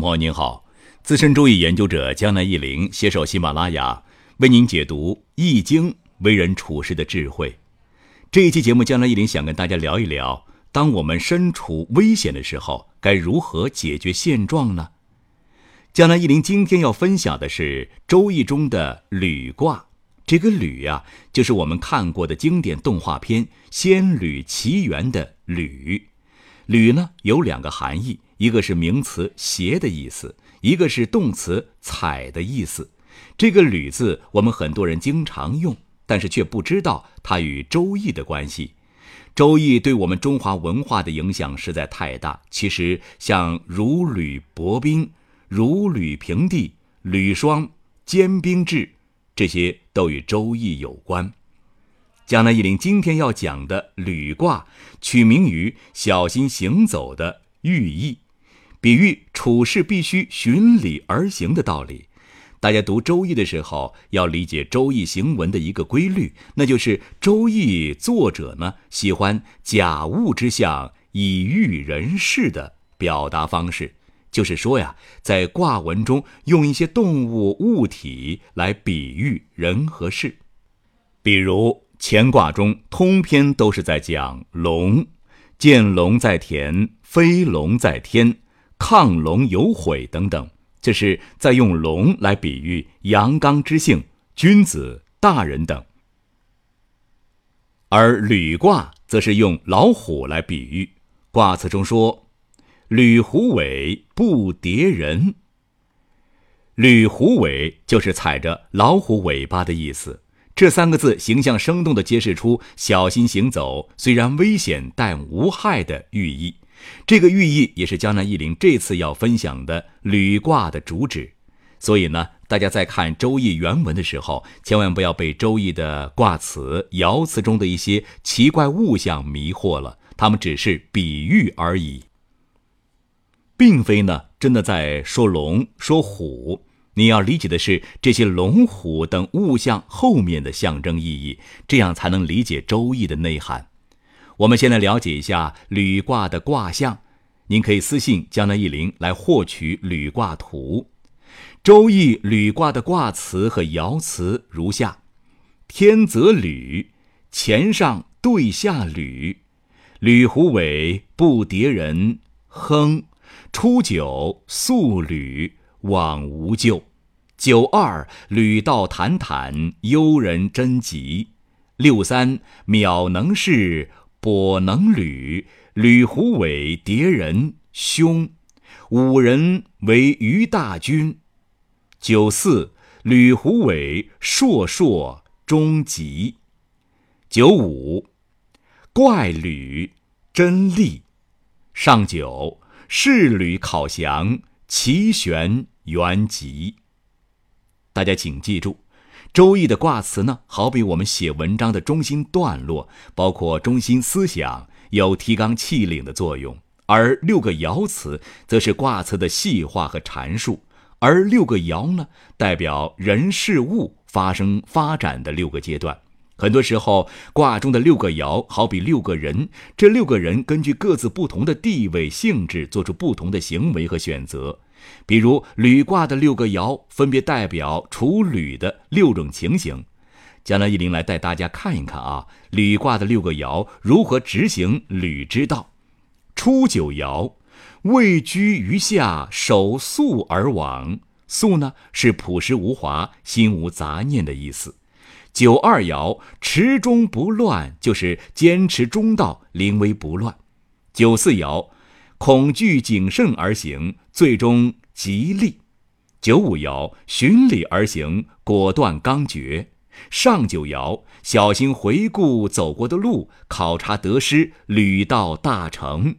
[0.00, 0.64] 朋友您好，
[1.02, 4.02] 资深周易研究者江南一林携手喜马拉雅
[4.38, 5.90] 为您解读《易经》
[6.20, 7.58] 为人处事的智慧。
[8.30, 14.88] 这一期节目，江南一林想跟大家聊一聊，当我们身处危险的时候，该如何解决现状呢？
[15.92, 19.84] 江南一林今天要分享的是《周易》中的履卦。
[20.24, 26.08] 这个履呀，就是我们看过的经典动画片《仙履奇缘》的履。
[26.64, 32.90] 履呢有两个含义，一个是名词“鞋”的意思，一个是动词“踩”的意思。
[33.36, 35.76] 这个履字，我们很多人经常用，
[36.06, 38.68] 但是却不知道它与《周易》的关系。
[39.34, 42.40] 《周易》对我们中华文化的影响实在太大。
[42.50, 45.10] 其实，像如履薄冰、
[45.46, 47.70] 如履平地、履霜、
[48.06, 48.92] 坚冰制，
[49.36, 51.30] 这些都与《周易》有关。
[52.24, 54.66] 江南一林今天要讲的履卦，
[55.02, 58.20] 取名于小心行走的寓意，
[58.80, 62.06] 比喻处事必须循理而行的道理。
[62.58, 73.94] 大家读《周易》的时候，要理解《周易》行文的一个规律，那就是《周易》作者呢喜欢假物之象以喻人事的表达方式，
[74.30, 80.36] 就是说呀，在卦文中用一些动物物体来比喻人和事，
[81.22, 81.84] 比如。
[82.02, 85.06] 乾卦中通篇都是在讲龙，
[85.58, 88.38] 见龙在田，飞龙在天，
[88.80, 90.50] 亢龙有悔等等，
[90.80, 94.02] 这是在用龙来比喻阳刚之性、
[94.34, 95.84] 君子、大人等。
[97.90, 100.88] 而履卦则是用老虎来比喻，
[101.30, 102.26] 卦辞中说
[102.88, 105.34] ：“履虎尾，不迭人。”
[106.74, 110.22] 履虎尾就是踩着老虎尾巴的意思。
[110.56, 116.54] 这三个字形象生动地揭示出小心行走，虽然危险但无害的寓意。
[117.06, 121.32] 这个寓意也是江南一林这次要分享的履卦的主旨。
[121.78, 132.02] 所以呢，大家在看《周易》原文的时候，千万不要被《周易》的卦辞、爻辞中的一些奇怪物象迷惑了，它们只是比喻而已，
[133.56, 136.66] 并非呢真的在说龙、说虎。
[136.94, 143.69] 你要理解的是这些龙虎等物象后面的象征意义，这样才能理解《周易》的内涵。
[144.40, 147.00] 我们先来了解一下履卦的卦象，
[147.48, 150.86] 您可以私信江南一林来获取履卦图。
[151.62, 155.02] 《周易》履卦的卦辞和爻辞如下：
[155.68, 156.88] 天泽履，
[157.30, 159.40] 前上对下履，
[159.98, 163.02] 履虎尾，不迭人，亨。
[163.52, 165.58] 初九，素履。
[165.82, 166.84] 往无咎。
[167.36, 171.28] 九二履道坦坦，幽人贞吉。
[171.76, 173.90] 六三渺能事，
[174.20, 178.28] 跛能履，履虎尾，迭人，凶。
[178.90, 181.18] 五人为于大军。
[181.98, 182.72] 九四
[183.02, 186.36] 吕虎尾，硕硕，终吉。
[187.28, 188.08] 九五
[188.92, 189.92] 怪吕，
[190.32, 191.02] 真利。
[191.72, 194.40] 上九仕履考祥。
[194.68, 196.76] 齐玄元吉。
[197.92, 198.72] 大家请记住，
[199.32, 206.52] 《周易》的卦辞呢，好比我们写文章的中心段落，包括中心思想，有提纲挈领的作用；
[206.86, 210.64] 而六个爻辞，则是卦辞的细化和阐述。
[210.98, 215.96] 而六个爻呢，代表人事物发生发展的六个阶段。
[216.36, 224.58] 很多时候，卦中的六个爻好比六个人，这六个人根据各自不同的地位、性质，做出不同的行为和选择。
[225.06, 229.84] 比如履卦的六个爻，分别代表处履的六种情形。
[230.42, 235.70] 江南一林来带大家看一看啊，履卦的六个爻如何执行履之道。
[236.34, 237.34] 初九爻，
[237.82, 241.00] 位居于下，守素而往。
[241.26, 244.76] 素呢，是朴实无华、心无杂念的意思。
[245.32, 250.36] 九二爻持中不乱，就是坚持中道，临危不乱。
[250.92, 251.68] 九四爻
[252.18, 255.62] 恐惧谨慎而行，最终吉利。
[256.20, 259.70] 九五爻循理而行，果断刚决。
[260.10, 266.16] 上九爻小心回顾走过的路，考察得失，履到大成。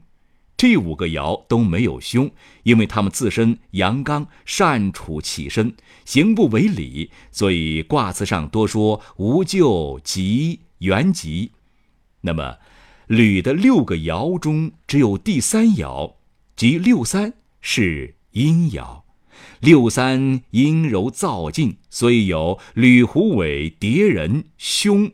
[0.57, 2.31] 这五个爻都没有凶，
[2.63, 11.51] 因为他们自身阳刚，善处起身，行不违礼，所以卦辞上多说无咎吉元吉。
[12.22, 12.57] 那么，
[13.06, 16.16] 履的六个爻中，只有第三爻，
[16.56, 19.04] 即六三是阴爻。
[19.60, 25.12] 六三阴柔躁进，所以有履虎尾，迭人凶，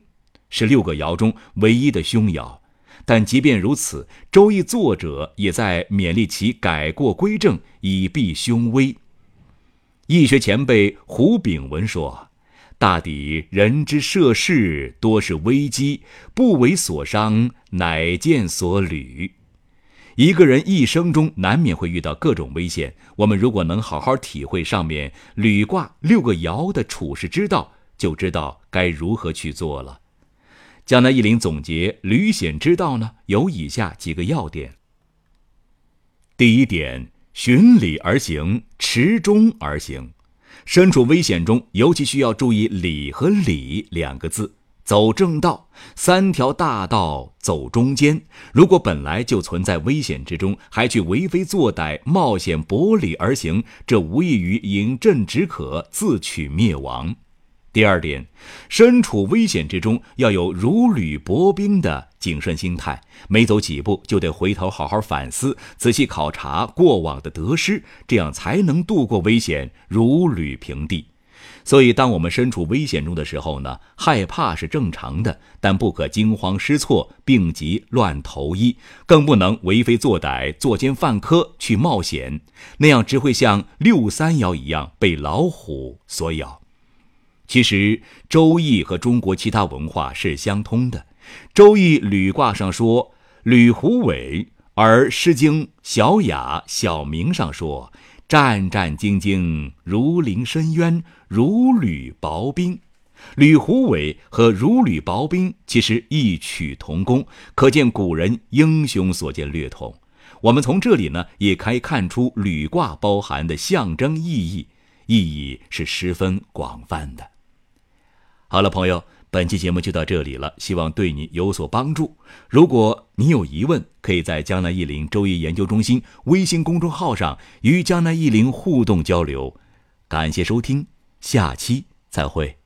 [0.49, 2.59] 是六个爻中唯一的凶爻。
[3.05, 8.97] 但即便如此，《周易》作者也在勉励其改过归正，以避凶危。
[10.07, 12.29] 易学前辈胡炳文说
[12.77, 16.01] ：“大抵人之涉世，多是危机，
[16.33, 19.31] 不为所伤，乃见所履。”
[20.17, 29.99] 一个人一生中难免会遇到各种危险，我们如果能好好体会上面履卦六个爻的处世之道，就知道该如何去做了。
[30.87, 34.73] 江南一林总结履险之道呢，有以下几个要点。
[36.35, 40.13] 第一点，循理而行，持中而行。
[40.65, 44.55] 身处危险中，尤其需要注意“理”和“理”两个字。
[44.87, 45.67] 走正道，
[45.97, 48.21] 三条大道走中间。
[48.53, 57.13] 如果本来就存在危险之中，还去为非作歹、冒险博理而行，这无异于饮鸩止渴、自取灭亡。
[57.73, 58.27] 第二点，
[58.69, 71.07] 身处危险之中，要有如履薄冰的谨慎心态，每走几步就得回头好好反思，仔细考察过往的得失，这样才能度过危险，如履平地。
[71.67, 82.39] 所以，当我们身处危险中的时候呢，害怕是正常的，但不可惊慌失措、病急乱投医，更不能为非作歹、作奸犯科去冒险，
[82.77, 86.61] 那样只会像六三爻一样被老虎所咬。
[87.47, 87.97] 其实，
[88.29, 90.99] 《周易》和中国其他文化是相通的，
[91.53, 93.11] 《周易》履卦上说
[93.43, 97.91] “履虎尾”，而《诗经·小雅·小明》上说。
[98.27, 102.79] 战战兢兢，如临深渊，如履薄冰。
[103.35, 107.25] 履虎尾和如履薄冰其实异曲同工，
[107.55, 109.93] 可见古人英雄所见略同。
[110.41, 114.67] 我们从这里呢，也可以看出履卦包含的象征意义，
[115.05, 117.25] 意义是十分广泛的。
[118.49, 119.03] 好了，朋友。
[119.29, 122.15] 本期节目就到这里了，希望对你有所帮助。
[122.49, 129.59] 如果你有疑问，可以在江南易林周易研究中心微信公众号上与江南易林互动交流。
[130.07, 130.87] 感谢收听，
[131.19, 132.57] 下期再会。